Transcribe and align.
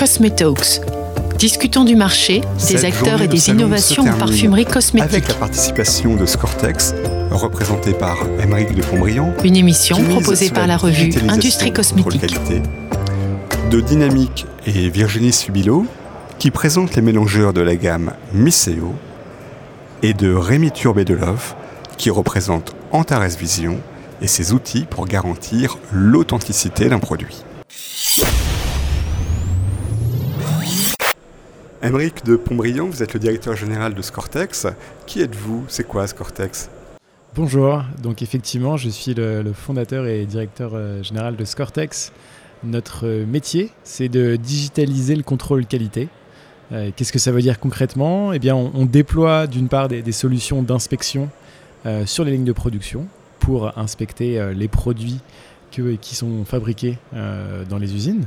Cosmetalks. 0.00 0.80
Discutons 1.38 1.84
du 1.84 1.94
marché, 1.94 2.40
des 2.70 2.86
acteurs 2.86 3.20
et 3.20 3.28
des 3.28 3.50
innovations 3.50 4.02
en 4.02 4.16
parfumerie 4.16 4.64
cosmétique. 4.64 5.10
Avec 5.10 5.28
la 5.28 5.34
participation 5.34 6.16
de 6.16 6.24
Scortex, 6.24 6.94
représenté 7.30 7.92
par 7.92 8.16
Émeric 8.42 8.74
de 8.74 8.80
Pontbriand. 8.80 9.34
Une 9.44 9.56
émission 9.56 10.02
proposée 10.04 10.48
par 10.48 10.66
la 10.66 10.78
revue 10.78 11.12
Industrie 11.28 11.70
Cosmétique. 11.70 12.34
de 13.70 13.80
Dynamique 13.82 14.46
et 14.64 14.88
Virginie 14.88 15.34
Subilo, 15.34 15.84
qui 16.38 16.50
présentent 16.50 16.96
les 16.96 17.02
mélangeurs 17.02 17.52
de 17.52 17.60
la 17.60 17.76
gamme 17.76 18.14
Miseo, 18.32 18.94
et 20.02 20.14
de 20.14 20.32
Rémi 20.32 20.70
Turbé-Delove, 20.70 21.54
qui 21.98 22.08
représente 22.08 22.74
Antares 22.90 23.36
Vision 23.38 23.76
et 24.22 24.28
ses 24.28 24.54
outils 24.54 24.86
pour 24.88 25.04
garantir 25.04 25.76
l'authenticité 25.92 26.88
d'un 26.88 27.00
produit. 27.00 27.44
Émeric 31.82 32.26
de 32.26 32.36
Pontbriand, 32.36 32.88
vous 32.88 33.02
êtes 33.02 33.14
le 33.14 33.20
directeur 33.20 33.56
général 33.56 33.94
de 33.94 34.02
Scortex. 34.02 34.66
Qui 35.06 35.22
êtes-vous? 35.22 35.64
C'est 35.68 35.84
quoi 35.84 36.06
Scortex? 36.06 36.68
Bonjour, 37.34 37.82
donc 38.02 38.20
effectivement, 38.20 38.76
je 38.76 38.90
suis 38.90 39.14
le, 39.14 39.50
fondateur 39.54 40.06
et 40.06 40.26
directeur 40.26 40.72
euh, 40.74 41.02
général 41.02 41.36
de 41.36 41.44
Scortex. 41.46 42.12
Notre 42.64 43.08
métier, 43.24 43.70
c'est 43.82 44.10
de 44.10 44.36
digitaliser 44.36 45.16
le 45.16 45.22
contrôle 45.22 45.64
qualité. 45.64 46.08
Euh, 46.70 46.90
qu'est-ce 46.94 47.14
que 47.14 47.18
ça 47.18 47.32
veut 47.32 47.40
dire 47.40 47.58
concrètement? 47.58 48.34
Eh 48.34 48.38
bien, 48.38 48.54
on, 48.54 48.84
déploie 48.84 49.46
d'une 49.46 49.68
part 49.68 49.88
des, 49.88 50.12
solutions 50.12 50.62
d'inspection 50.62 51.30
euh, 51.86 52.04
sur 52.04 52.24
les 52.24 52.32
lignes 52.32 52.44
de 52.44 52.52
production 52.52 53.06
pour 53.38 53.78
inspecter 53.78 54.52
les 54.54 54.68
produits 54.68 55.20
qui 55.70 56.14
sont 56.14 56.44
fabriqués 56.44 56.98
dans 57.12 57.78
les 57.78 57.94
usines. 57.94 58.26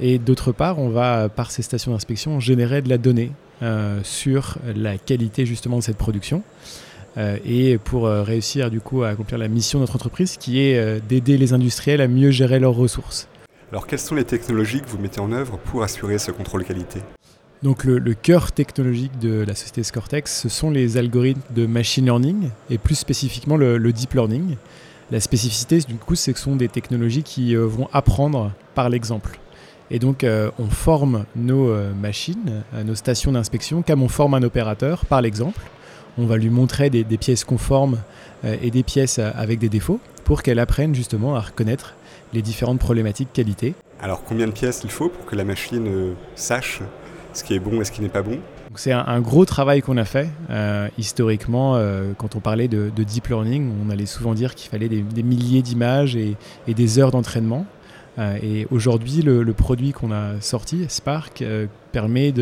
Et 0.00 0.18
d'autre 0.18 0.52
part, 0.52 0.78
on 0.78 0.88
va, 0.88 1.28
par 1.28 1.50
ces 1.50 1.62
stations 1.62 1.92
d'inspection, 1.92 2.40
générer 2.40 2.80
de 2.80 2.88
la 2.88 2.98
donnée 2.98 3.32
euh, 3.62 4.00
sur 4.02 4.56
la 4.74 4.96
qualité 4.96 5.44
justement 5.44 5.76
de 5.76 5.82
cette 5.82 5.98
production. 5.98 6.42
Euh, 7.18 7.36
et 7.44 7.76
pour 7.76 8.06
euh, 8.06 8.22
réussir 8.22 8.70
du 8.70 8.80
coup 8.80 9.02
à 9.02 9.08
accomplir 9.08 9.36
la 9.36 9.48
mission 9.48 9.78
de 9.78 9.82
notre 9.82 9.96
entreprise 9.96 10.36
qui 10.38 10.60
est 10.60 11.00
d'aider 11.06 11.36
les 11.36 11.52
industriels 11.52 12.00
à 12.00 12.08
mieux 12.08 12.30
gérer 12.30 12.58
leurs 12.58 12.74
ressources. 12.74 13.28
Alors 13.72 13.86
quelles 13.86 13.98
sont 13.98 14.14
les 14.14 14.24
technologies 14.24 14.80
que 14.80 14.88
vous 14.88 14.98
mettez 14.98 15.20
en 15.20 15.32
œuvre 15.32 15.58
pour 15.58 15.82
assurer 15.82 16.18
ce 16.18 16.30
contrôle 16.30 16.64
qualité? 16.64 17.00
Donc 17.62 17.84
le, 17.84 18.14
cœur 18.14 18.52
technologique 18.52 19.18
de 19.18 19.44
la 19.46 19.54
société 19.54 19.82
Scortex, 19.82 20.40
ce 20.40 20.48
sont 20.48 20.70
les 20.70 20.96
algorithmes 20.96 21.42
de 21.54 21.66
machine 21.66 22.06
learning 22.06 22.48
et 22.70 22.78
plus 22.78 22.94
spécifiquement 22.94 23.58
le, 23.58 23.76
le 23.76 23.92
deep 23.92 24.14
learning. 24.14 24.56
La 25.10 25.20
spécificité 25.20 25.80
du 25.80 25.96
coup, 25.96 26.14
c'est 26.14 26.32
que 26.32 26.38
ce 26.38 26.46
sont 26.46 26.56
des 26.56 26.68
technologies 26.68 27.22
qui 27.22 27.54
vont 27.54 27.88
apprendre 27.92 28.52
par 28.74 28.88
l'exemple. 28.88 29.38
Et 29.90 29.98
donc, 29.98 30.22
euh, 30.22 30.50
on 30.58 30.66
forme 30.66 31.24
nos 31.34 31.68
euh, 31.68 31.92
machines, 31.92 32.62
euh, 32.74 32.84
nos 32.84 32.94
stations 32.94 33.32
d'inspection, 33.32 33.82
comme 33.82 34.02
on 34.02 34.08
forme 34.08 34.34
un 34.34 34.42
opérateur, 34.42 35.04
par 35.04 35.20
l'exemple. 35.20 35.60
On 36.16 36.26
va 36.26 36.36
lui 36.36 36.50
montrer 36.50 36.90
des, 36.90 37.04
pièces 37.04 37.44
conformes 37.44 37.98
et 38.44 38.70
des 38.70 38.82
pièces 38.82 39.20
avec 39.20 39.60
des 39.60 39.68
défauts 39.68 40.00
pour 40.24 40.42
qu'elle 40.42 40.58
apprenne 40.58 40.92
justement 40.92 41.36
à 41.36 41.40
reconnaître 41.40 41.94
les 42.34 42.42
différentes 42.42 42.80
problématiques 42.80 43.32
qualité. 43.32 43.74
Alors, 44.02 44.24
combien 44.24 44.46
de 44.46 44.52
pièces 44.52 44.80
il 44.82 44.90
faut 44.90 45.08
pour 45.08 45.24
que 45.24 45.36
la 45.36 45.44
machine 45.44 46.14
sache 46.34 46.80
ce 47.32 47.44
qui 47.44 47.54
est 47.54 47.60
bon 47.60 47.80
et 47.80 47.84
ce 47.84 47.92
qui 47.92 48.02
n'est 48.02 48.08
pas 48.08 48.22
bon? 48.22 48.40
C'est 48.74 48.92
un, 48.92 49.20
gros 49.20 49.44
travail 49.44 49.82
qu'on 49.82 49.96
a 49.96 50.04
fait. 50.04 50.28
historiquement, 50.98 51.80
quand 52.18 52.34
on 52.34 52.40
parlait 52.40 52.68
de, 52.68 52.90
deep 52.90 53.28
learning, 53.28 53.70
on 53.86 53.88
allait 53.88 54.04
souvent 54.04 54.34
dire 54.34 54.56
qu'il 54.56 54.68
fallait 54.68 54.88
des, 54.88 55.22
milliers 55.22 55.62
d'images 55.62 56.16
et, 56.16 56.36
des 56.66 56.98
heures 56.98 57.12
d'entraînement. 57.12 57.66
Euh, 58.20 58.38
et 58.42 58.66
aujourd'hui, 58.70 59.22
le, 59.22 59.52
produit 59.52 59.92
qu'on 59.92 60.12
a 60.12 60.40
sorti, 60.40 60.84
Spark, 60.88 61.42
euh, 61.42 61.66
permet 61.92 62.32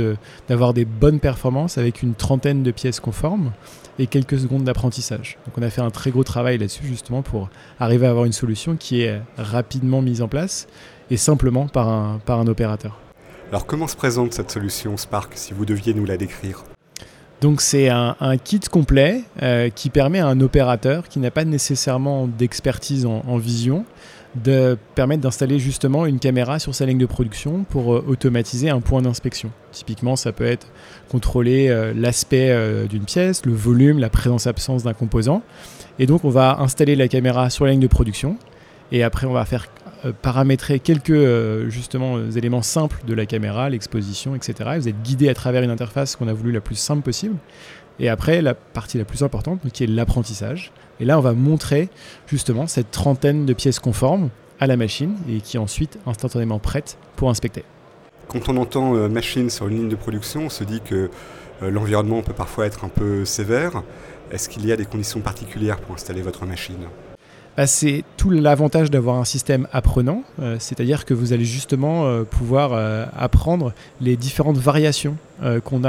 d'avoir 0.48 0.74
des 0.74 0.84
bonnes 0.84 1.20
performances 1.20 1.78
avec 1.78 2.02
une 2.02 2.14
trentaine 2.14 2.62
de 2.62 2.70
pièces 2.70 3.00
conformes 3.00 3.52
et 3.98 4.06
quelques 4.06 4.38
secondes 4.38 4.64
d'apprentissage. 4.64 5.38
Donc 5.46 5.56
on 5.56 5.62
a 5.62 5.70
fait 5.70 5.80
un 5.80 5.90
très 5.90 6.10
gros 6.10 6.24
travail 6.24 6.58
là-dessus 6.58 6.84
justement 6.84 7.22
pour 7.22 7.48
arriver 7.80 8.06
à 8.06 8.10
avoir 8.10 8.26
une 8.26 8.32
solution 8.32 8.76
qui 8.76 9.02
est 9.02 9.20
rapidement 9.36 10.02
mise 10.02 10.22
en 10.22 10.28
place 10.28 10.66
et 11.10 11.16
simplement 11.16 11.66
par 11.66 11.88
un, 11.88 12.20
par 12.24 12.38
un 12.40 12.46
opérateur. 12.46 12.98
Alors 13.50 13.64
comment 13.64 13.88
se 13.88 13.96
présente 13.96 14.34
cette 14.34 14.50
solution 14.50 14.96
Spark 14.96 15.32
si 15.34 15.54
vous 15.54 15.64
deviez 15.64 15.94
nous 15.94 16.04
la 16.04 16.16
décrire? 16.16 16.64
Donc 17.40 17.60
c'est 17.60 17.88
un, 17.88 18.16
kit 18.42 18.58
complet 18.58 19.22
euh, 19.42 19.70
qui 19.70 19.90
permet 19.90 20.18
à 20.18 20.26
un 20.26 20.40
opérateur 20.40 21.08
qui 21.08 21.20
n'a 21.20 21.30
pas 21.30 21.44
nécessairement 21.44 22.26
d'expertise 22.26 23.06
en, 23.06 23.38
vision 23.38 23.84
de 24.34 24.76
permettre 24.94 25.22
d'installer 25.22 25.58
justement 25.58 26.06
une 26.06 26.18
caméra 26.18 26.58
sur 26.58 26.74
sa 26.74 26.86
ligne 26.86 26.98
de 26.98 27.06
production 27.06 27.64
pour 27.64 27.94
euh, 27.94 28.04
automatiser 28.06 28.68
un 28.68 28.80
point 28.80 29.02
d'inspection. 29.02 29.50
Typiquement, 29.72 30.16
ça 30.16 30.32
peut 30.32 30.44
être 30.44 30.66
contrôler 31.10 31.68
euh, 31.68 31.92
l'aspect 31.94 32.50
euh, 32.50 32.86
d'une 32.86 33.04
pièce, 33.04 33.44
le 33.46 33.52
volume, 33.52 33.98
la 33.98 34.10
présence-absence 34.10 34.82
d'un 34.82 34.92
composant. 34.92 35.42
Et 35.98 36.06
donc, 36.06 36.24
on 36.24 36.30
va 36.30 36.58
installer 36.60 36.94
la 36.94 37.08
caméra 37.08 37.50
sur 37.50 37.64
la 37.64 37.72
ligne 37.72 37.80
de 37.80 37.86
production. 37.86 38.36
Et 38.92 39.02
après, 39.02 39.26
on 39.26 39.32
va 39.32 39.44
faire 39.44 39.66
paramétrer 40.22 40.78
quelques 40.78 41.68
justement 41.68 42.18
éléments 42.30 42.62
simples 42.62 43.00
de 43.06 43.14
la 43.14 43.26
caméra, 43.26 43.68
l'exposition, 43.68 44.34
etc. 44.34 44.70
vous 44.78 44.88
êtes 44.88 45.02
guidé 45.02 45.28
à 45.28 45.34
travers 45.34 45.62
une 45.62 45.70
interface 45.70 46.16
qu'on 46.16 46.28
a 46.28 46.32
voulu 46.32 46.52
la 46.52 46.60
plus 46.60 46.76
simple 46.76 47.02
possible. 47.02 47.36
Et 48.00 48.08
après, 48.08 48.42
la 48.42 48.54
partie 48.54 48.98
la 48.98 49.04
plus 49.04 49.22
importante, 49.22 49.60
qui 49.72 49.84
est 49.84 49.88
l'apprentissage. 49.88 50.72
Et 51.00 51.04
là, 51.04 51.18
on 51.18 51.20
va 51.20 51.32
montrer 51.32 51.88
justement 52.26 52.66
cette 52.66 52.90
trentaine 52.90 53.46
de 53.46 53.52
pièces 53.52 53.80
conformes 53.80 54.30
à 54.60 54.66
la 54.66 54.76
machine 54.76 55.16
et 55.28 55.40
qui 55.40 55.56
est 55.56 55.60
ensuite 55.60 55.98
instantanément 56.06 56.58
prête 56.58 56.98
pour 57.16 57.30
inspecter. 57.30 57.64
Quand 58.28 58.48
on 58.48 58.56
entend 58.56 58.94
euh, 58.94 59.08
machine 59.08 59.48
sur 59.50 59.68
une 59.68 59.76
ligne 59.76 59.88
de 59.88 59.96
production, 59.96 60.46
on 60.46 60.50
se 60.50 60.64
dit 60.64 60.80
que 60.80 61.10
euh, 61.62 61.70
l'environnement 61.70 62.22
peut 62.22 62.32
parfois 62.32 62.66
être 62.66 62.84
un 62.84 62.88
peu 62.88 63.24
sévère. 63.24 63.82
Est-ce 64.30 64.48
qu'il 64.48 64.66
y 64.66 64.72
a 64.72 64.76
des 64.76 64.84
conditions 64.84 65.20
particulières 65.20 65.78
pour 65.78 65.94
installer 65.94 66.20
votre 66.20 66.44
machine? 66.44 66.86
Bah, 67.58 67.66
c'est 67.66 68.04
tout 68.16 68.30
l'avantage 68.30 68.88
d'avoir 68.88 69.16
un 69.16 69.24
système 69.24 69.66
apprenant, 69.72 70.22
euh, 70.40 70.58
c'est-à-dire 70.60 71.04
que 71.04 71.12
vous 71.12 71.32
allez 71.32 71.44
justement 71.44 72.06
euh, 72.06 72.22
pouvoir 72.22 72.70
euh, 72.72 73.04
apprendre 73.18 73.72
les 74.00 74.16
différentes 74.16 74.58
variations 74.58 75.16
qu'on 75.64 75.82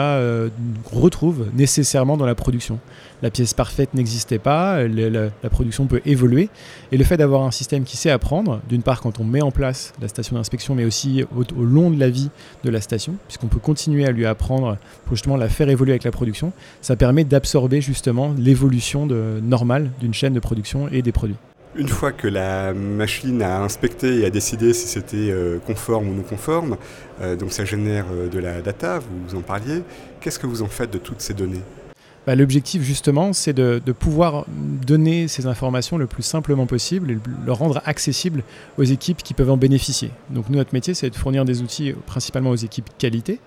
retrouve 0.92 1.48
nécessairement 1.56 2.18
dans 2.18 2.28
la 2.28 2.36
production. 2.36 2.78
La 3.24 3.32
pièce 3.32 3.56
parfaite 3.56 3.96
n'existait 3.96 4.38
pas, 4.38 4.84
la, 4.88 5.50
production 5.50 5.88
peut 5.88 6.02
évoluer, 6.06 6.50
et 6.92 6.98
le 6.98 7.04
fait 7.04 7.18
d'avoir 7.18 7.42
un 7.42 7.50
système 7.50 7.84
qui 7.84 7.98
sait 7.98 8.12
apprendre, 8.12 8.62
d'une 8.70 8.84
part 8.84 9.02
quand 9.02 9.20
on 9.20 9.24
met 9.24 9.42
en 9.42 9.50
place 9.50 9.94
la 10.02 10.08
station 10.08 10.36
d'inspection, 10.36 10.76
mais 10.76 10.86
aussi 10.86 11.24
au, 11.36 11.42
au, 11.60 11.64
long 11.64 11.90
de 11.90 12.00
la 12.00 12.12
vie 12.12 12.30
de 12.64 12.70
la 12.70 12.80
station, 12.80 13.16
puisqu'on 13.28 13.48
peut 13.48 13.58
continuer 13.58 14.06
à 14.06 14.12
lui 14.12 14.28
apprendre 14.28 14.78
pour 15.06 15.16
justement 15.16 15.36
la 15.36 15.50
faire 15.50 15.68
évoluer 15.68 15.94
avec 15.94 16.04
la 16.04 16.12
production, 16.12 16.52
ça 16.82 16.96
permet 16.96 17.24
d'absorber 17.24 17.82
justement 17.82 18.36
l'évolution 18.38 19.08
normale 19.08 19.90
d'une 20.00 20.14
chaîne 20.14 20.34
de 20.34 20.40
production 20.40 20.90
et 20.90 21.02
des 21.02 21.12
produits. 21.12 21.38
Une 21.76 21.88
fois 21.88 22.12
que 22.12 22.28
la 22.28 22.74
machine 22.74 23.44
a 23.44 23.62
inspecté 23.62 24.20
et 24.20 24.26
a 24.26 24.32
décidé 24.32 24.74
si 24.74 24.88
c'était 24.88 25.30
euh, 25.30 25.60
conforme 25.68 26.10
ou 26.10 26.16
non 26.16 26.24
conforme, 26.24 26.78
euh, 27.22 27.36
donc 27.36 27.52
ça 27.52 27.64
génère 27.64 28.06
euh, 28.12 28.28
de 28.28 28.40
la 28.40 28.62
data, 28.62 29.00
vous 29.00 29.38
en 29.38 29.42
parliez, 29.42 29.84
qu'est-ce 30.20 30.40
que 30.40 30.48
vous 30.48 30.64
en 30.64 30.68
faites 30.68 30.92
de 30.92 30.98
toutes 30.98 31.22
ces 31.22 31.36
données? 31.36 31.62
Bah, 32.26 32.36
L'objectif 32.36 32.82
justement, 32.82 33.34
c'est 33.34 33.54
de, 33.54 33.80
pouvoir 33.92 34.46
donner 34.48 35.28
ces 35.28 35.46
informations 35.46 36.00
le 36.00 36.08
plus 36.08 36.24
simplement 36.24 36.66
possible 36.66 37.12
et 37.12 37.18
le 37.46 37.52
rendre 37.52 37.84
accessible 37.86 38.42
aux 38.80 38.84
équipes 38.84 39.22
qui 39.22 39.36
peuvent 39.36 39.52
en 39.52 39.58
bénéficier. 39.58 40.10
Donc 40.32 40.50
nous, 40.50 40.58
notre 40.58 40.74
métier, 40.74 40.96
c'est 40.96 41.12
de 41.12 41.16
fournir 41.16 41.46
des 41.46 41.62
outils 41.62 41.94
principalement 42.08 42.50
aux 42.50 42.56
équipes 42.56 42.90
qualité 42.98 43.40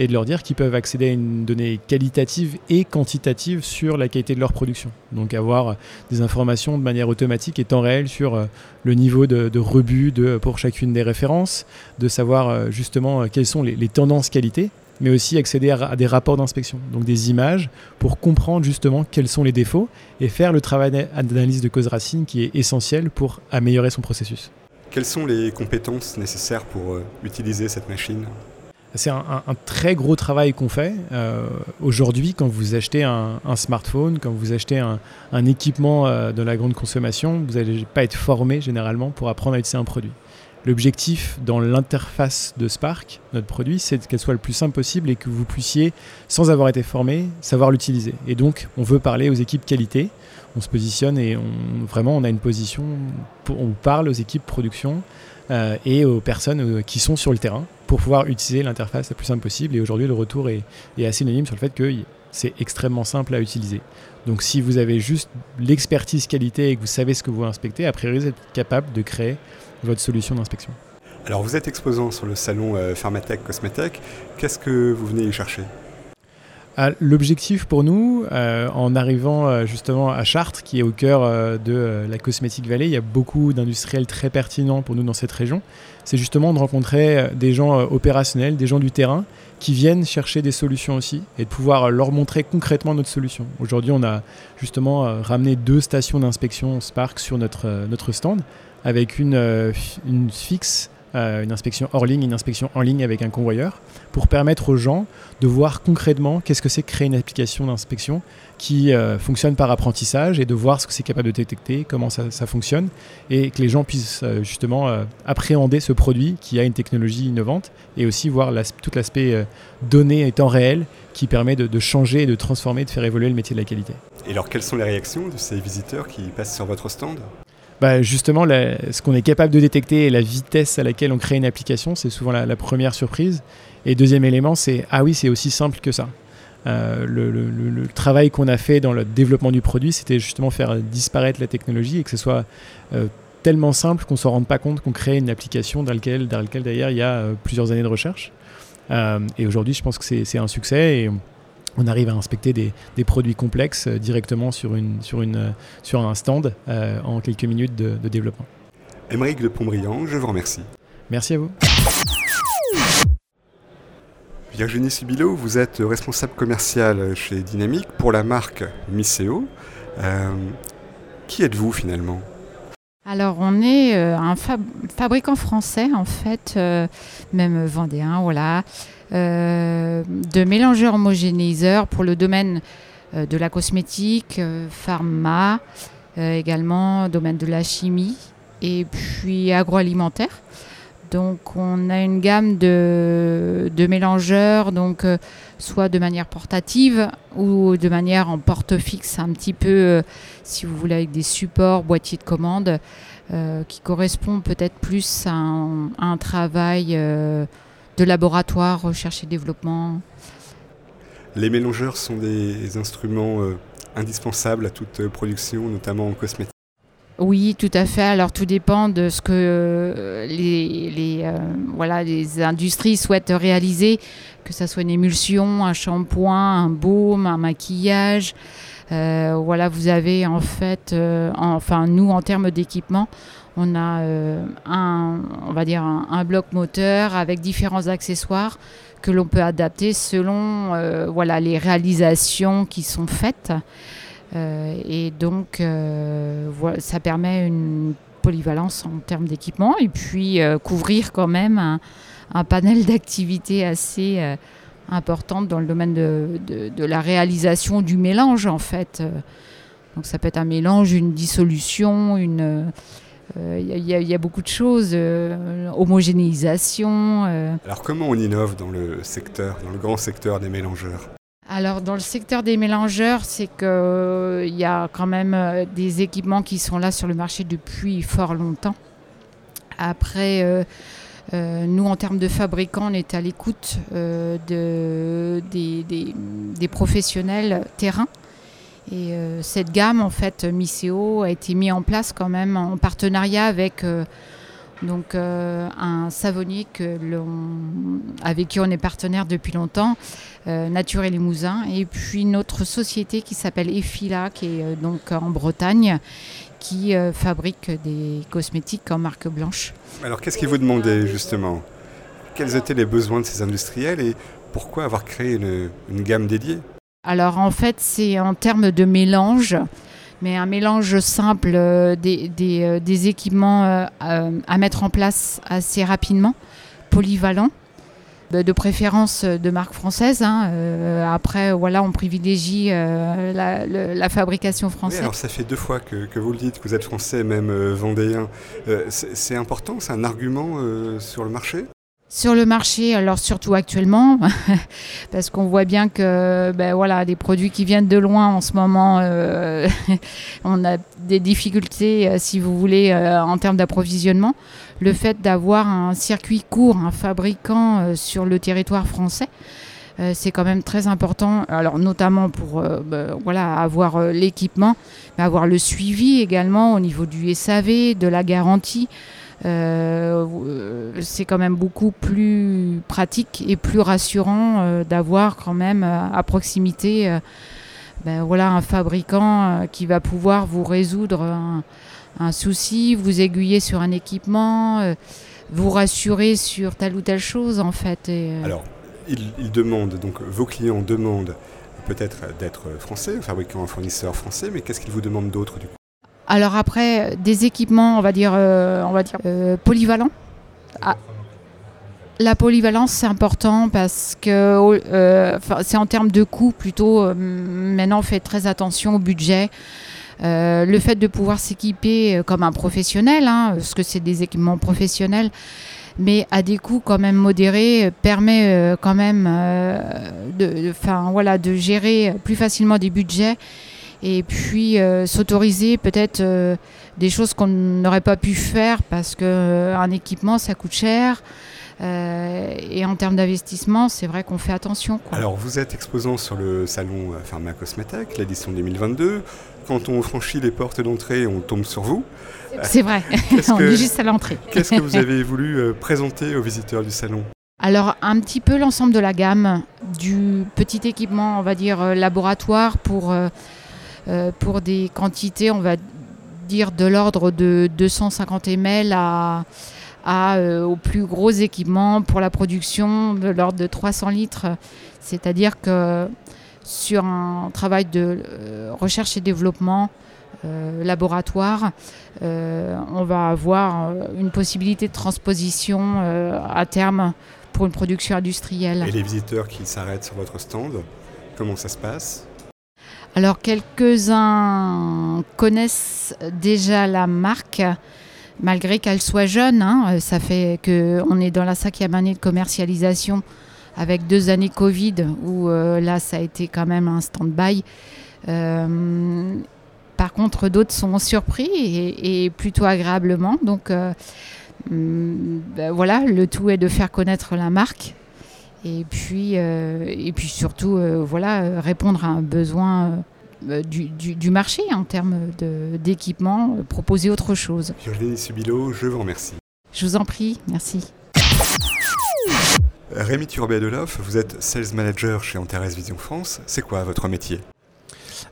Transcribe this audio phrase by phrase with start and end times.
[0.00, 4.08] et de leur dire qu'ils peuvent accéder à une donnée qualitative et quantitative sur la
[4.08, 4.90] qualité de leur production.
[5.12, 5.76] Donc avoir
[6.10, 8.46] des informations de manière automatique et temps réel sur euh,
[8.84, 11.66] le niveau de, rebut pour chacune des références,
[11.98, 14.70] de savoir euh, justement euh, quelles sont les, tendances qualité,
[15.02, 17.68] mais aussi accéder à, des rapports d'inspection, donc des images
[17.98, 19.88] pour comprendre justement quels sont les défauts
[20.22, 24.50] et faire le travail d'analyse de cause racine qui est essentiel pour améliorer son processus.
[24.90, 28.24] Quelles sont les compétences nécessaires pour utiliser cette machine?
[28.94, 30.94] C'est un, très gros travail qu'on fait.
[31.12, 31.46] Euh,
[31.80, 36.74] aujourd'hui, quand vous achetez un, smartphone, quand vous achetez un, équipement euh, de la grande
[36.74, 40.12] consommation, vous n'allez pas être formé généralement pour apprendre à utiliser un produit.
[40.66, 45.16] L'objectif dans l'interface de Spark, notre produit, c'est qu'elle soit le plus simple possible et
[45.16, 45.92] que vous puissiez,
[46.28, 48.14] sans avoir été formé, savoir l'utiliser.
[48.26, 50.10] Et donc, on veut parler aux équipes qualité.
[50.56, 52.84] On se positionne et on, vraiment, on a une position,
[53.44, 55.02] pour, on parle aux équipes production
[55.50, 59.16] euh, et aux personnes euh, qui sont sur le terrain pour pouvoir utiliser l'interface la
[59.16, 59.74] plus simple possible.
[59.74, 60.62] Et aujourd'hui, le retour est,
[61.04, 61.92] assez unanime sur le fait que
[62.30, 63.80] c'est extrêmement simple à utiliser.
[64.26, 67.86] Donc si vous avez juste l'expertise qualité et que vous savez ce que vous inspectez,
[67.86, 69.36] a priori vous êtes capable de créer
[69.82, 70.72] votre solution d'inspection.
[71.26, 74.00] Alors vous êtes exposant sur le salon euh, Pharmatech Cosmetech.
[74.36, 75.62] Qu'est-ce que vous venez y chercher?
[77.00, 81.20] L'objectif pour nous, euh, en arrivant euh, justement à Chartres, qui est au cœur
[81.58, 85.32] de la Cosmétique Valley, il y a beaucoup d'industriels très pertinents pour nous dans cette
[85.32, 85.62] région,
[86.04, 89.24] c'est justement de rencontrer des gens opérationnels, des gens du terrain,
[89.58, 93.46] qui viennent chercher des solutions aussi et de pouvoir leur montrer concrètement notre solution.
[93.60, 94.22] Aujourd'hui, on a
[94.56, 98.40] justement ramené deux stations d'inspection Spark sur notre, stand
[98.84, 99.72] avec une, euh,
[100.06, 103.80] une fixe, euh, une inspection hors ligne, une inspection en ligne avec un convoyeur,
[104.12, 105.06] pour permettre aux gens
[105.40, 108.22] de voir concrètement qu'est-ce que c'est créer une application d'inspection
[108.58, 112.10] qui euh, fonctionne par apprentissage et de voir ce que c'est capable de détecter, comment
[112.10, 112.88] ça, fonctionne,
[113.30, 114.88] et que les gens puissent justement
[115.24, 118.52] appréhender ce produit qui a une technologie innovante et aussi voir
[118.82, 119.46] tout l'aspect
[119.82, 123.54] données et temps réel qui permet de, changer, de transformer, de faire évoluer le métier
[123.54, 123.94] de la qualité.
[124.26, 127.18] Et alors quelles sont les réactions de ces visiteurs qui passent sur votre stand?
[127.80, 131.36] Bah, justement, ce qu'on est capable de détecter et la vitesse à laquelle on crée
[131.36, 133.42] une application, c'est souvent la, première surprise.
[133.86, 136.08] Et deuxième élément, c'est ah oui, c'est aussi simple que ça.
[136.66, 141.40] Euh, le, travail qu'on a fait dans le développement du produit, c'était justement faire disparaître
[141.40, 142.44] la technologie et que ce soit
[142.92, 143.06] euh,
[143.42, 146.40] tellement simple qu'on ne s'en rende pas compte qu'on crée une application dans laquelle, dans
[146.40, 148.30] laquelle d'ailleurs il y a euh, plusieurs années de recherche.
[149.38, 151.10] et aujourd'hui, je pense que c'est un succès et
[151.76, 155.50] on arrive à inspecter des, produits complexes euh, directement sur, une, sur, une, euh,
[155.82, 158.46] sur un stand euh, en quelques minutes de, développement.
[159.10, 160.62] Émeric de Pontbriand, je vous remercie.
[161.10, 161.50] Merci à vous.
[164.52, 169.46] Virginie Sibilo, vous êtes responsable commercial chez Dynamique pour la marque Miseo.
[171.26, 172.20] qui êtes-vous finalement?
[173.06, 176.58] Alors on est un fabricant français en fait,
[177.32, 178.62] même vendéen, voilà,
[179.12, 182.60] euh, de mélangeurs homogénéiseurs pour le domaine
[183.14, 185.60] euh, de la cosmétique, euh, pharma,
[186.16, 188.16] également domaine de la chimie
[188.60, 190.42] et puis agroalimentaire.
[191.10, 195.04] Donc on a une gamme de, mélangeurs, donc
[195.58, 200.02] soit de manière portative ou de manière en porte fixe, un petit peu,
[200.44, 202.78] si vous voulez, avec des supports, boîtiers de commande,
[203.68, 206.94] qui correspondent peut-être plus à un, travail
[208.00, 210.00] de laboratoire, recherche et développement.
[211.36, 213.56] Les mélangeurs sont des instruments euh,
[213.94, 216.59] indispensables à toute production, notamment en cosmétique.
[217.20, 218.02] Oui, tout à fait.
[218.02, 221.36] Alors tout dépend de ce que euh, les, euh,
[221.74, 224.00] voilà, les industries souhaitent réaliser,
[224.42, 228.34] que ce soit une émulsion, un shampoing, un baume, un maquillage.
[228.90, 230.96] voilà, vous avez en fait,
[231.36, 233.06] enfin nous en termes d'équipement,
[233.56, 238.58] on a euh, un, on va dire un, bloc moteur avec différents accessoires
[239.02, 243.52] que l'on peut adapter selon euh, voilà, les réalisations qui sont faites.
[244.34, 245.62] Euh, et donc,
[246.78, 251.58] ça permet une polyvalence en termes d'équipement et puis couvrir quand même
[252.32, 254.36] un, panel d'activités assez
[254.90, 259.02] importantes dans le domaine de, la réalisation du mélange en fait.
[259.96, 262.70] Donc ça peut être un mélange, une dissolution, une,
[263.36, 267.24] il euh, y, a beaucoup de choses, euh, homogénéisation.
[267.26, 267.54] Euh.
[267.64, 271.08] Alors comment on innove dans le secteur, dans le grand secteur des mélangeurs?
[271.50, 276.58] Alors dans le secteur des mélangeurs, c'est qu'il y a quand même des équipements qui
[276.58, 278.76] sont là sur le marché depuis fort longtemps.
[279.76, 280.64] Après,
[281.32, 288.06] nous, en termes de fabricants, on est à l'écoute de, des, professionnels terrain
[288.92, 292.76] et euh, cette gamme, en fait, Miseo a été mise en place quand même en
[292.76, 294.04] partenariat avec euh,
[294.82, 296.98] donc, euh, un savonnier que
[298.22, 299.96] avec qui on est partenaire depuis longtemps,
[300.46, 305.98] Nature et Limousin, et puis notre société qui s'appelle Efila, qui est donc en Bretagne,
[306.58, 309.74] qui fabrique des cosmétiques en marque blanche.
[310.02, 311.62] Alors qu'est-ce qu'ils vous demandaient justement?
[312.34, 314.14] Quels étaient les besoins de ces industriels et
[314.52, 316.58] pourquoi avoir créé une gamme dédiée?
[317.02, 319.56] Alors en fait, c'est en termes de mélange,
[320.22, 326.34] mais un mélange simple euh, des, euh, équipements euh, à mettre en place assez rapidement,
[326.90, 327.50] polyvalent.
[328.30, 330.22] de préférence de marque française.
[330.22, 330.52] Hein.
[331.12, 335.00] après, voilà, on privilégie la, fabrication française.
[335.00, 338.28] alors ça fait deux fois que, vous le dites, que vous êtes français, même vendéen.
[338.88, 340.58] c'est important, c'est un argument
[341.00, 341.66] sur le marché?
[342.12, 344.18] Sur le marché, alors surtout actuellement,
[345.12, 348.52] parce qu'on voit bien que ben voilà, des produits qui viennent de loin en ce
[348.52, 349.68] moment, euh,
[350.44, 354.34] on a des difficultés, euh, si vous voulez, euh, en termes d'approvisionnement.
[354.80, 359.28] Le fait d'avoir un circuit court, un fabricant sur le territoire français,
[360.14, 361.44] c'est quand même très important.
[361.50, 364.76] Alors notamment pour ben, voilà avoir l'équipement,
[365.18, 368.88] mais avoir le suivi également au niveau du SAV, de la garantie.
[369.44, 376.06] Euh, c'est quand même beaucoup plus pratique et plus rassurant euh, d'avoir quand même euh,
[376.12, 377.18] à proximité
[378.04, 381.20] ben voilà, un fabricant qui va pouvoir vous résoudre
[382.18, 384.94] un, souci, vous aiguiller sur un équipement,
[385.50, 388.10] vous rassurer sur telle ou telle chose en fait.
[388.42, 388.64] Alors,
[389.06, 391.36] ils, demandent, donc vos clients demandent
[391.84, 395.79] peut-être d'être français, fabricant un fournisseur français, mais qu'est-ce qu'ils vous demandent d'autre du coup?
[396.30, 400.10] Alors après, des équipements, on va dire, euh, on va dire euh, polyvalents.
[400.80, 400.96] Ah,
[402.20, 407.12] la polyvalence, c'est important parce que euh, c'est en termes de coût plutôt.
[407.14, 409.50] maintenant, on fait très attention au budget.
[410.22, 415.30] le fait de pouvoir s'équiper comme un professionnel, hein, parce que c'est des équipements professionnels,
[415.98, 419.28] mais à des coûts quand même modérés, permet quand même
[420.38, 423.36] de, gérer plus facilement des budgets
[424.02, 426.56] et puis euh, s'autoriser peut-être euh,
[426.98, 431.22] des choses qu'on n'aurait pas pu faire parce qu'un euh, équipement ça coûte cher.
[431.80, 435.00] et en termes d'investissement, c'est vrai qu'on fait attention.
[435.12, 439.22] Alors, vous êtes exposant sur le salon Pharma Cosmetec, l'édition 2022.
[439.66, 442.04] Quand on franchit les portes d'entrée, on tombe sur vous.
[442.64, 443.02] C'est vrai,
[443.48, 444.36] on est juste à l'entrée.
[444.52, 447.24] Qu'est-ce que vous avez voulu présenter aux visiteurs du salon?
[447.62, 449.62] Alors un petit peu l'ensemble de la gamme
[449.98, 453.14] du petit équipement, on va dire laboratoire pour
[454.38, 455.76] pour des quantités, on va
[456.50, 459.44] dire de l'ordre de 250 ml à,
[460.36, 464.46] euh, aux plus gros équipements pour la production de l'ordre de 300 litres.
[465.00, 466.08] C'est-à-dire que
[466.62, 469.90] sur un travail de euh, recherche et développement
[470.82, 471.72] laboratoire,
[472.22, 476.00] on va avoir une possibilité de transposition
[476.48, 477.12] à terme
[477.52, 478.86] pour une production industrielle.
[478.88, 480.82] Et les visiteurs qui s'arrêtent sur votre stand,
[481.36, 482.26] comment ça se passe?
[483.16, 487.62] Alors quelques-uns connaissent déjà la marque,
[488.40, 489.62] malgré qu'elle soit jeune.
[489.62, 489.98] Hein.
[490.00, 493.22] ça fait qu'on est dans la cinquième année de commercialisation
[493.76, 497.64] avec deux années Covid où euh, là ça a été quand même un stand-by.
[498.28, 499.34] Euh,
[499.96, 503.36] par contre, d'autres sont surpris et, plutôt agréablement.
[503.42, 503.92] Donc euh,
[504.70, 507.94] mm, ben voilà, le tout est de faire connaître la marque
[508.64, 513.02] et puis, euh, et puis surtout, euh, voilà, répondre à un besoin
[513.48, 515.30] euh, du, du, marché en termes
[515.82, 517.72] d'équipement, proposer autre chose.
[517.82, 519.34] Virginie Subilo, je vous remercie.
[519.72, 520.92] Je vous en prie, merci.
[522.92, 526.40] Rémi Turbet-Deloff, vous êtes Sales Manager chez Antares Vision France.
[526.46, 527.40] C'est quoi votre métier?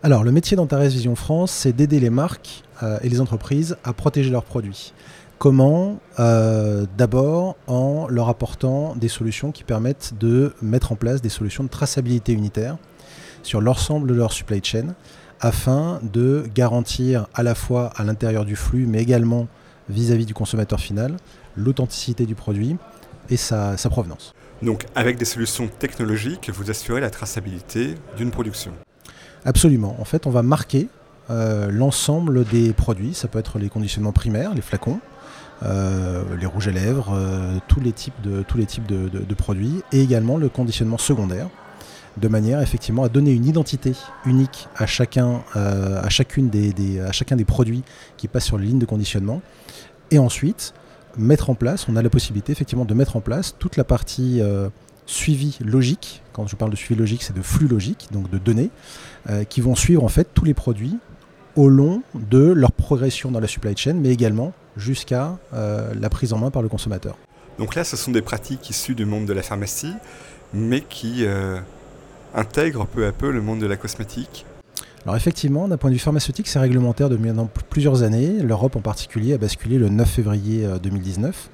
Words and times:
Alors, 0.03 0.25
le 0.25 0.33
métier 0.33 0.57
d'Antares 0.57 0.83
Vision 0.83 1.15
France, 1.15 1.53
c'est 1.53 1.73
d'aider 1.73 2.01
les 2.01 2.11
marques 2.11 2.65
et 3.03 3.09
les 3.09 3.21
entreprises 3.21 3.77
à 3.83 3.93
protéger 3.93 4.31
leurs 4.31 4.45
produits. 4.45 4.93
Comment 5.39 6.01
euh, 6.19 6.85
D'abord 6.97 7.57
en 7.69 8.09
leur 8.09 8.29
apportant 8.29 8.97
des 8.97 9.07
solutions 9.07 9.53
qui 9.53 9.63
permettent 9.63 10.15
de 10.19 10.53
mettre 10.63 10.91
en 10.91 10.97
place 10.97 11.23
des 11.23 11.29
solutions 11.29 11.63
de 11.63 11.69
traçabilité 11.69 12.33
unitaire 12.33 12.77
sur 13.45 13.61
l'ensemble 13.61 14.09
de 14.09 14.15
leur 14.15 14.33
supply 14.33 14.61
chain 14.65 14.95
afin 15.41 16.01
de 16.03 16.45
garantir 16.53 17.29
à 17.35 17.45
la 17.45 17.55
fois 17.55 17.93
à 17.95 18.03
l'intérieur 18.03 18.45
du 18.45 18.57
flux 18.57 18.87
mais 18.87 19.01
également 19.01 19.47
vis-à-vis 19.89 20.27
du 20.27 20.35
consommateur 20.35 20.81
final 20.81 21.17
l'authenticité 21.57 22.27
du 22.27 22.35
produit 22.35 22.77
et 23.31 23.37
sa, 23.37 23.77
provenance. 23.91 24.35
Donc 24.63 24.87
avec 24.97 25.19
des 25.19 25.25
solutions 25.25 25.69
technologiques, 25.69 26.51
vous 26.53 26.69
assurez 26.69 27.01
la 27.01 27.11
traçabilité 27.11 27.95
d'une 28.17 28.33
production 28.33 28.73
Absolument. 29.45 29.95
En 30.01 30.05
fait, 30.05 30.27
on 30.27 30.31
va 30.31 30.43
marquer 30.43 30.89
euh, 31.31 31.71
l'ensemble 31.71 32.45
des 32.45 32.73
produits. 32.73 33.15
Ça 33.15 33.29
peut 33.29 33.39
être 33.39 33.61
les 33.61 33.69
conditionnements 33.69 34.13
primaires, 34.13 34.53
les 34.53 34.63
flacons, 34.63 34.99
euh, 35.65 36.23
les 36.41 36.47
rouges 36.47 36.69
à 36.69 36.71
lèvres, 36.71 37.13
euh, 37.13 37.59
tous 37.67 37.81
les 37.81 37.93
types, 37.93 38.23
de, 38.23 39.35
produits, 39.35 39.83
et 39.93 40.01
également 40.01 40.37
le 40.37 40.49
conditionnement 40.49 40.99
secondaire, 40.99 41.49
de 42.17 42.29
manière 42.29 42.61
effectivement 42.61 43.03
à 43.03 43.09
donner 43.09 43.33
une 43.33 43.45
identité 43.45 43.93
unique 44.25 44.69
à 44.77 44.87
chacun, 44.87 45.43
euh, 45.57 46.01
à 46.03 46.09
chacun 46.09 46.43
des 47.37 47.45
produits 47.45 47.83
qui 48.17 48.29
passent 48.29 48.45
sur 48.45 48.59
les 48.59 48.67
lignes 48.67 48.79
de 48.79 48.87
conditionnement, 48.87 49.43
et 50.11 50.19
ensuite 50.19 50.75
mettre 51.17 51.51
en 51.51 51.55
place, 51.55 51.87
on 51.89 51.97
a 51.97 52.03
la 52.03 52.11
possibilité 52.11 52.53
effectivement 52.53 52.85
de 52.85 52.95
mettre 52.95 53.17
en 53.17 53.21
place 53.21 53.57
toute 53.59 53.77
la 53.77 53.85
partie 53.85 54.41
suivi 55.07 55.59
logique. 55.65 56.23
Quand 56.33 56.47
je 56.47 56.55
parle 56.55 56.71
de 56.71 56.77
suivi 56.77 56.99
logique, 57.01 57.25
c'est 57.25 57.35
de 57.35 57.43
flux 57.43 57.67
logique, 57.67 58.09
donc 58.13 58.31
de 58.31 58.39
données, 58.39 58.71
qui 59.49 59.61
vont 59.61 59.75
suivre 59.75 60.05
en 60.05 60.09
fait 60.09 60.29
tous 60.35 60.45
les 60.45 60.55
produits 60.55 60.99
au 61.57 61.69
long 61.69 62.03
de 62.15 62.53
leur 62.53 62.71
progression 62.71 63.33
dans 63.33 63.41
la 63.41 63.49
supply 63.49 63.77
chain, 63.77 63.95
mais 63.95 64.11
également 64.11 64.53
jusqu'à 64.79 65.37
euh, 65.53 65.93
la 65.99 66.09
prise 66.09 66.33
en 66.33 66.39
main 66.39 66.51
par 66.51 66.63
le 66.63 66.69
consommateur. 66.69 67.17
Donc 67.59 67.75
là, 67.75 67.85
ce 67.85 67.97
sont 67.97 68.13
des 68.13 68.23
pratiques 68.23 68.71
issues 68.71 68.95
du 68.95 69.05
monde 69.05 69.27
de 69.27 69.33
la 69.33 69.43
pharmacie, 69.43 69.93
mais 70.55 70.81
qui 70.81 71.27
euh, 71.27 71.59
intègrent 72.35 72.87
peu 72.87 73.07
à 73.07 73.13
peu 73.13 73.31
le 73.31 73.43
monde 73.43 73.61
de 73.61 73.67
la 73.67 73.77
cosmétique. 73.77 74.47
Alors 75.05 75.17
effectivement, 75.17 75.69
d'un 75.69 75.77
point 75.77 75.91
de 75.91 75.95
vue 75.95 76.01
pharmaceutique, 76.01 76.49
c'est 76.49 76.59
réglementaire 76.59 77.09
depuis 77.09 77.27
maintenant 77.27 77.51
plusieurs 77.71 78.03
années. 78.03 78.41
L'Europe 78.43 78.77
en 78.77 78.81
particulier 78.81 79.35
a 79.35 79.39
basculé 79.39 79.79
le 79.79 79.89
9 79.89 80.09
février 80.09 80.67
2019. 80.83 81.51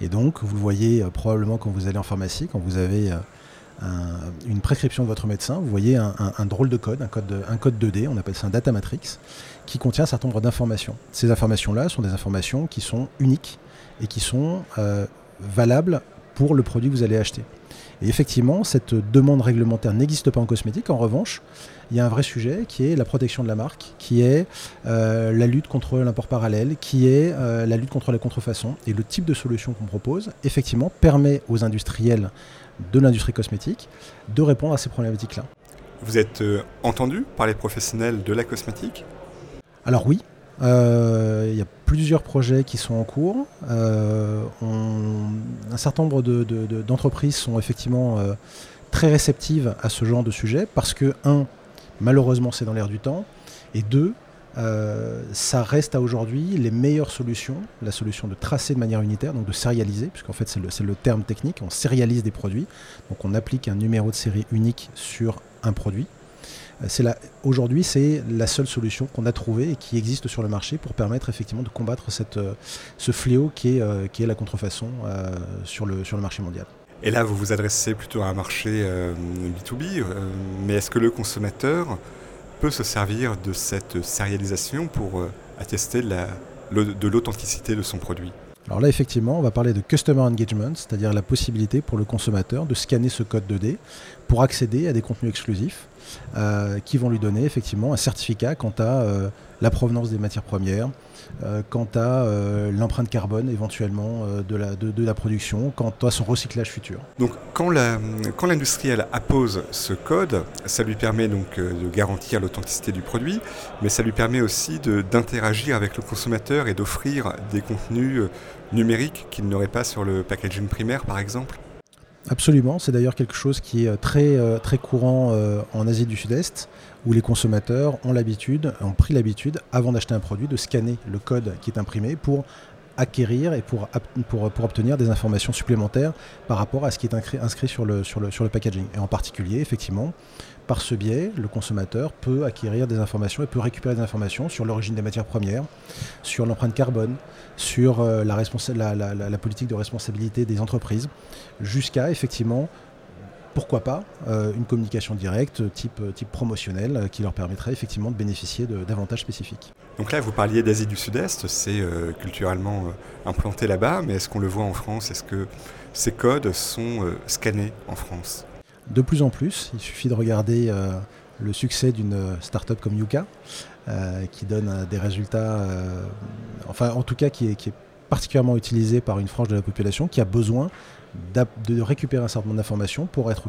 Euh, 0.00 0.04
Et 0.04 0.08
donc, 0.08 0.42
vous 0.42 0.54
le 0.54 0.60
voyez 0.60 1.04
probablement 1.12 1.58
quand 1.58 1.70
vous 1.70 1.88
allez 1.88 1.98
en 1.98 2.02
pharmacie, 2.02 2.48
quand 2.50 2.58
vous 2.58 2.76
avez 2.76 3.12
une 4.46 4.60
prescription 4.60 5.04
de 5.04 5.08
votre 5.08 5.26
médecin, 5.26 5.54
vous 5.54 5.68
voyez 5.68 5.96
un, 5.96 6.46
drôle 6.46 6.68
de 6.68 6.76
code, 6.76 7.00
un 7.02 7.06
code, 7.06 7.44
un 7.48 7.56
code 7.56 7.74
2D, 7.78 8.08
on 8.08 8.16
appelle 8.16 8.34
ça 8.34 8.46
un 8.48 8.50
data 8.50 8.72
matrix, 8.72 9.18
qui 9.66 9.78
contient 9.78 10.04
un 10.04 10.06
certain 10.06 10.28
nombre 10.28 10.40
d'informations. 10.40 10.96
Ces 11.12 11.30
informations-là 11.30 11.88
sont 11.88 12.02
des 12.02 12.10
informations 12.10 12.66
qui 12.66 12.80
sont 12.80 13.08
uniques 13.20 13.58
et 14.02 14.06
qui 14.06 14.20
sont 14.20 14.62
euh, 14.78 15.06
valables 15.40 16.00
pour 16.34 16.54
le 16.54 16.62
produit 16.62 16.90
que 16.90 16.94
vous 16.94 17.02
allez 17.02 17.16
acheter. 17.16 17.44
Et 18.00 18.08
effectivement, 18.08 18.62
cette 18.62 18.94
demande 18.94 19.42
réglementaire 19.42 19.92
n'existe 19.92 20.30
pas 20.30 20.40
en 20.40 20.46
cosmétique. 20.46 20.88
En 20.88 20.96
revanche, 20.96 21.42
il 21.90 21.96
y 21.96 22.00
a 22.00 22.06
un 22.06 22.08
vrai 22.08 22.22
sujet 22.22 22.64
qui 22.68 22.86
est 22.86 22.96
la 22.96 23.04
protection 23.04 23.42
de 23.42 23.48
la 23.48 23.56
marque, 23.56 23.94
qui 23.98 24.22
est 24.22 24.46
euh, 24.86 25.32
la 25.32 25.46
lutte 25.46 25.66
contre 25.66 25.98
l'import 25.98 26.28
parallèle, 26.28 26.76
qui 26.80 27.08
est 27.08 27.32
euh, 27.32 27.66
la 27.66 27.76
lutte 27.76 27.90
contre 27.90 28.12
la 28.12 28.18
contrefaçon. 28.18 28.76
Et 28.86 28.92
le 28.92 29.02
type 29.02 29.24
de 29.24 29.34
solution 29.34 29.72
qu'on 29.72 29.86
propose, 29.86 30.30
effectivement, 30.44 30.92
permet 31.00 31.42
aux 31.48 31.64
industriels 31.64 32.30
de 32.92 33.00
l'industrie 33.00 33.32
cosmétique 33.32 33.88
de 34.34 34.42
répondre 34.42 34.74
à 34.74 34.78
ces 34.78 34.88
problématiques-là. 34.88 35.44
Vous 36.02 36.18
êtes 36.18 36.42
euh, 36.42 36.62
entendu 36.82 37.24
par 37.36 37.46
les 37.46 37.54
professionnels 37.54 38.22
de 38.22 38.32
la 38.32 38.44
cosmétique? 38.44 39.04
Alors 39.84 40.06
oui, 40.06 40.20
il 40.60 41.54
y 41.54 41.62
a 41.62 41.66
plusieurs 41.86 42.22
projets 42.22 42.64
qui 42.64 42.76
sont 42.76 42.94
en 42.94 43.04
cours. 43.04 43.46
un 43.68 44.46
certain 45.76 46.02
nombre 46.02 46.22
d'entreprises 46.22 47.36
sont 47.36 47.58
effectivement 47.58 48.18
très 48.90 49.08
réceptives 49.08 49.74
à 49.80 49.88
ce 49.88 50.04
genre 50.04 50.24
de 50.24 50.30
sujet 50.32 50.66
parce 50.74 50.94
que, 50.94 51.14
un, 51.24 51.46
Malheureusement, 52.00 52.52
c'est 52.52 52.64
dans 52.64 52.72
l'air 52.72 52.88
du 52.88 52.98
temps. 52.98 53.24
Et 53.74 53.82
deux, 53.82 54.12
euh, 54.58 55.22
ça 55.32 55.62
reste 55.62 55.94
à 55.94 56.00
aujourd'hui 56.00 56.56
les 56.58 56.70
meilleures 56.70 57.10
solutions, 57.10 57.56
la 57.82 57.92
solution 57.92 58.28
de 58.28 58.34
tracer 58.34 58.74
de 58.74 58.78
manière 58.78 59.00
unitaire, 59.00 59.32
donc 59.32 59.46
de 59.46 59.52
sérialiser, 59.52 60.06
puisqu'en 60.06 60.32
fait 60.32 60.48
c'est 60.48 60.82
le, 60.82 60.94
terme 60.94 61.22
technique, 61.22 61.60
on 61.62 61.70
sérialise 61.70 62.22
des 62.22 62.30
produits, 62.30 62.66
donc 63.08 63.24
on 63.24 63.34
applique 63.34 63.68
un 63.68 63.74
numéro 63.74 64.10
de 64.10 64.16
série 64.16 64.46
unique 64.52 64.90
sur 64.94 65.40
un 65.62 65.72
produit. 65.72 66.06
Euh, 66.82 67.12
aujourd'hui, 67.42 67.82
c'est 67.82 68.22
la 68.30 68.46
seule 68.46 68.66
solution 68.66 69.06
qu'on 69.06 69.26
a 69.26 69.32
trouvée 69.32 69.72
et 69.72 69.76
qui 69.76 69.98
existe 69.98 70.28
sur 70.28 70.42
le 70.42 70.48
marché 70.48 70.78
pour 70.78 70.94
permettre 70.94 71.28
effectivement 71.28 71.62
de 71.62 71.68
combattre 71.68 72.06
euh, 72.36 72.54
ce 72.98 73.12
fléau 73.12 73.50
qui 73.54 73.78
est, 73.78 74.26
la 74.26 74.34
contrefaçon 74.34 74.88
sur, 75.64 75.86
le, 75.86 76.04
sur 76.04 76.16
le 76.16 76.22
marché 76.22 76.42
mondial. 76.42 76.66
Et 77.02 77.10
là, 77.10 77.22
vous 77.22 77.36
vous 77.36 77.52
adressez 77.52 77.94
plutôt 77.94 78.22
à 78.22 78.26
un 78.26 78.34
marché 78.34 78.70
B2B, 78.70 80.00
euh, 80.00 80.02
euh, 80.02 80.28
mais 80.66 80.74
est-ce 80.74 80.90
que 80.90 80.98
le 80.98 81.10
consommateur 81.10 81.96
peut 82.60 82.70
se 82.70 82.82
servir 82.82 83.36
de 83.44 83.52
cette 83.52 84.04
sérialisation 84.04 84.86
pour 84.86 85.20
euh, 85.20 85.30
attester 85.58 86.02
de 86.02 87.08
l'authenticité 87.08 87.74
de 87.74 87.82
son 87.82 87.98
produit. 87.98 88.32
Alors 88.68 88.80
là, 88.80 88.88
effectivement, 88.88 89.38
on 89.38 89.42
va 89.42 89.50
parler 89.50 89.72
de 89.72 89.80
Customer 89.80 90.20
Engagement, 90.20 90.72
c'est-à-dire 90.74 91.14
la 91.14 91.22
possibilité 91.22 91.80
pour 91.80 91.96
le 91.96 92.04
consommateur 92.04 92.66
de 92.66 92.74
scanner 92.74 93.08
ce 93.08 93.22
code 93.22 93.44
2D 93.48 93.76
pour 94.26 94.42
accéder 94.42 94.88
à 94.88 94.92
des 94.92 95.00
contenus 95.00 95.30
exclusifs 95.30 95.88
qui 96.84 96.98
vont 96.98 97.10
lui 97.10 97.18
donner 97.18 97.44
effectivement 97.44 97.92
un 97.92 97.96
certificat 97.96 98.54
quant 98.54 98.72
à 98.78 99.30
la 99.60 99.70
provenance 99.70 100.10
des 100.10 100.18
matières 100.18 100.42
premières, 100.42 100.88
euh, 101.42 101.62
quant 101.68 101.88
à 101.94 101.98
euh, 101.98 102.70
l'empreinte 102.72 103.08
carbone 103.08 103.48
éventuellement 103.48 104.24
euh, 104.24 104.42
de, 104.42 105.04
la, 105.04 105.14
production, 105.14 105.72
quant 105.74 105.92
à 106.02 106.10
son 106.10 106.24
recyclage 106.24 106.70
futur. 106.70 107.00
Donc 107.18 107.32
quand 107.54 107.70
l'industriel 107.70 109.06
appose 109.12 109.64
ce 109.70 109.92
code, 109.92 110.44
ça 110.66 110.82
lui 110.82 110.94
permet 110.94 111.28
donc 111.28 111.58
de 111.58 111.88
garantir 111.88 112.40
l'authenticité 112.40 112.92
du 112.92 113.02
produit, 113.02 113.40
mais 113.82 113.88
ça 113.88 114.02
lui 114.02 114.12
permet 114.12 114.40
aussi 114.40 114.80
d'interagir 115.10 115.76
avec 115.76 115.96
le 115.96 116.02
consommateur 116.02 116.68
et 116.68 116.74
d'offrir 116.74 117.32
des 117.52 117.60
contenus 117.60 118.22
numériques 118.72 119.26
qu'il 119.30 119.48
n'aurait 119.48 119.66
pas 119.66 119.84
sur 119.84 120.04
le 120.04 120.22
packaging 120.22 120.66
primaire 120.68 121.04
par 121.04 121.18
exemple 121.18 121.58
Absolument, 122.30 122.78
c'est 122.78 122.92
d'ailleurs 122.92 123.14
quelque 123.14 123.34
chose 123.34 123.60
qui 123.60 123.86
est 123.86 123.96
très, 123.96 124.36
très 124.62 124.76
courant 124.76 125.32
en 125.72 125.86
Asie 125.86 126.04
du 126.04 126.16
Sud-Est 126.16 126.68
où 127.06 127.12
les 127.12 127.20
consommateurs 127.22 127.98
ont 128.04 128.12
l'habitude, 128.12 128.74
ont 128.80 128.92
pris 128.92 129.14
l'habitude, 129.14 129.60
avant 129.72 129.92
d'acheter 129.92 130.14
un 130.14 130.20
produit, 130.20 130.46
de 130.46 130.56
scanner 130.56 130.98
le 131.10 131.18
code 131.18 131.54
qui 131.62 131.70
est 131.70 131.78
imprimé 131.78 132.16
pour 132.16 132.44
acquérir 132.98 133.54
et 133.54 133.62
pour, 133.62 133.88
obtenir 134.62 134.98
des 134.98 135.08
informations 135.08 135.52
supplémentaires 135.52 136.12
par 136.48 136.58
rapport 136.58 136.84
à 136.84 136.90
ce 136.90 136.98
qui 136.98 137.06
est 137.06 137.14
inscrit, 137.14 137.68
sur, 137.68 137.86
le, 137.86 138.48
packaging. 138.48 138.84
Et 138.94 138.98
en 138.98 139.06
particulier, 139.06 139.60
effectivement, 139.60 140.12
par 140.66 140.82
ce 140.82 140.94
biais, 140.94 141.32
le 141.36 141.48
consommateur 141.48 142.12
peut 142.12 142.44
acquérir 142.44 142.86
des 142.86 142.98
informations 142.98 143.42
et 143.42 143.46
peut 143.46 143.60
récupérer 143.60 143.94
des 143.94 144.02
informations 144.02 144.50
sur 144.50 144.66
l'origine 144.66 144.94
des 144.94 145.00
matières 145.00 145.24
premières, 145.24 145.64
sur 146.22 146.44
l'empreinte 146.44 146.74
carbone, 146.74 147.14
sur 147.56 148.00
euh, 148.00 148.24
la, 148.24 149.38
politique 149.38 149.68
de 149.68 149.74
responsabilité 149.74 150.44
des 150.44 150.60
entreprises, 150.60 151.08
jusqu'à 151.60 152.10
effectivement 152.10 152.68
pourquoi 153.58 153.80
pas 153.80 154.04
euh, 154.28 154.52
une 154.52 154.64
communication 154.64 155.16
directe 155.16 155.64
type, 155.72 156.00
type 156.14 156.30
promotionnel 156.30 156.96
euh, 156.96 157.08
qui 157.08 157.22
leur 157.22 157.32
permettrait 157.32 157.72
effectivement 157.72 158.12
de 158.12 158.16
bénéficier 158.16 158.68
d'avantages 158.68 159.22
spécifiques. 159.22 159.72
Donc 159.98 160.12
là, 160.12 160.20
vous 160.20 160.30
parliez 160.30 160.62
d'Asie 160.62 160.86
du 160.86 160.94
Sud-Est, 160.94 161.48
c'est 161.48 161.80
euh, 161.80 162.12
culturellement 162.12 162.84
implanté 163.26 163.66
là-bas, 163.66 164.02
mais 164.06 164.14
est-ce 164.14 164.28
qu'on 164.28 164.38
le 164.38 164.46
voit 164.46 164.62
en 164.62 164.74
France? 164.74 165.10
Est-ce 165.10 165.24
que 165.24 165.48
ces 165.92 166.12
codes 166.12 166.52
sont 166.52 167.00
scannés 167.26 167.72
en 167.88 167.96
France? 167.96 168.46
De 168.90 169.02
plus 169.02 169.22
en 169.22 169.30
plus, 169.30 169.72
il 169.74 169.80
suffit 169.80 170.06
de 170.06 170.14
regarder 170.14 170.72
le 171.40 171.52
succès 171.52 171.90
d'une 171.90 172.36
start-up 172.40 172.78
comme 172.80 172.96
Yuka, 172.96 173.26
qui 174.30 174.46
donne 174.46 174.86
des 174.88 174.98
résultats, 174.98 175.66
enfin 176.68 176.90
en 176.90 177.02
tout 177.02 177.16
cas 177.16 177.30
qui 177.30 177.50
est, 177.50 177.54
qui 177.56 177.70
est 177.70 177.74
particulièrement 178.08 178.56
utilisé 178.56 179.00
par 179.00 179.18
une 179.18 179.28
frange 179.28 179.48
de 179.48 179.56
la 179.56 179.62
population 179.62 180.08
qui 180.08 180.20
a 180.20 180.24
besoin 180.24 180.70
de 181.34 181.80
récupérer 181.80 182.24
un 182.24 182.28
certain 182.28 182.48
nombre 182.48 182.58
d'informations 182.58 183.06
pour 183.06 183.30
être 183.30 183.48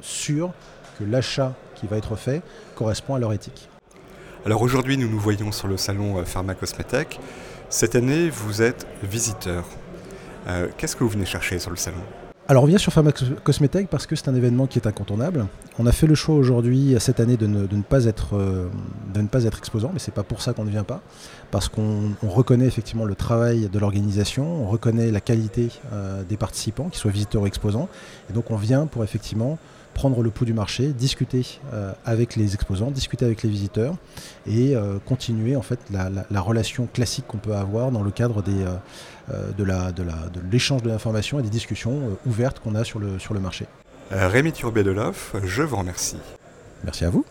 sûr 0.00 0.52
que 0.98 1.04
l'achat 1.04 1.54
qui 1.74 1.86
va 1.86 1.96
être 1.96 2.16
fait 2.16 2.42
correspond 2.74 3.14
à 3.14 3.18
leur 3.18 3.32
éthique. 3.32 3.68
Alors 4.46 4.62
aujourd'hui, 4.62 4.96
nous 4.96 5.08
nous 5.08 5.20
voyons 5.20 5.52
sur 5.52 5.68
le 5.68 5.76
salon 5.76 6.18
euh, 6.18 6.24
Pharma 6.24 6.54
Cosmetech. 6.54 7.20
Cette 7.68 7.94
année, 7.94 8.30
vous 8.30 8.62
êtes 8.62 8.86
visiteur. 9.02 9.64
Euh, 10.46 10.68
qu'est-ce 10.78 10.96
que 10.96 11.04
vous 11.04 11.10
venez 11.10 11.26
chercher 11.26 11.58
sur 11.58 11.70
le 11.70 11.76
salon? 11.76 12.02
Alors 12.50 12.64
on 12.64 12.66
vient 12.66 12.78
sur 12.78 12.92
Pharma 12.92 13.12
Cosmetech 13.12 13.86
parce 13.86 14.06
que 14.06 14.16
c'est 14.16 14.28
un 14.28 14.34
événement 14.34 14.66
qui 14.66 14.80
est 14.80 14.88
incontournable. 14.88 15.46
On 15.78 15.86
a 15.86 15.92
fait 15.92 16.08
le 16.08 16.16
choix 16.16 16.34
aujourd'hui, 16.34 16.96
cette 16.98 17.20
année, 17.20 17.36
de 17.36 17.46
ne, 17.46 17.82
pas, 17.82 18.06
être, 18.06 18.36
euh, 18.36 18.68
de 19.14 19.20
ne 19.20 19.28
pas 19.28 19.44
être 19.44 19.58
exposant, 19.58 19.90
mais 19.92 20.00
c'est 20.00 20.12
pas 20.12 20.24
pour 20.24 20.42
ça 20.42 20.52
qu'on 20.52 20.64
ne 20.64 20.70
vient 20.70 20.82
pas. 20.82 21.00
Parce 21.52 21.68
qu'on 21.68 22.10
reconnaît 22.24 22.66
effectivement 22.66 23.04
le 23.04 23.14
travail 23.14 23.68
de 23.68 23.78
l'organisation, 23.78 24.64
on 24.64 24.66
reconnaît 24.66 25.12
la 25.12 25.20
qualité 25.20 25.68
euh, 25.92 26.24
des 26.24 26.36
participants, 26.36 26.88
qu'ils 26.88 26.98
soient 26.98 27.12
visiteurs 27.12 27.42
ou 27.42 27.46
exposants. 27.46 27.88
Et 28.28 28.32
donc 28.32 28.50
on 28.50 28.56
vient 28.56 28.86
pour 28.86 29.04
effectivement 29.04 29.56
prendre 30.00 30.22
le 30.22 30.30
pouls 30.30 30.46
du 30.46 30.54
marché, 30.54 30.88
discuter 30.88 31.60
euh, 31.72 31.92
avec 32.04 32.36
les 32.36 32.54
exposants, 32.54 32.90
discuter 32.90 33.24
avec 33.24 33.42
les 33.42 33.50
visiteurs 33.50 33.94
et 34.46 34.74
continuer 35.04 35.56
en 35.56 35.62
fait 35.62 35.78
la, 35.90 36.40
relation 36.40 36.88
classique 36.92 37.26
qu'on 37.28 37.38
peut 37.38 37.54
avoir 37.54 37.90
dans 37.92 38.02
le 38.02 38.10
cadre 38.10 38.42
des, 38.42 38.64
euh, 39.32 39.52
de 39.52 40.40
l'échange 40.50 40.82
de 40.82 40.88
l'information 40.88 41.38
et 41.38 41.42
des 41.42 41.50
discussions 41.50 41.92
euh, 41.92 42.28
ouvertes 42.28 42.58
qu'on 42.58 42.74
a 42.74 42.84
sur 42.84 42.98
le, 42.98 43.18
sur 43.18 43.34
le 43.34 43.40
marché. 43.40 43.66
Euh, 44.12 44.28
Rémi 44.28 44.50
de 44.50 44.56
je 45.44 45.62
vous 45.62 45.76
remercie. 45.76 46.16
Merci 46.84 47.04
à 47.04 47.10
vous. 47.10 47.24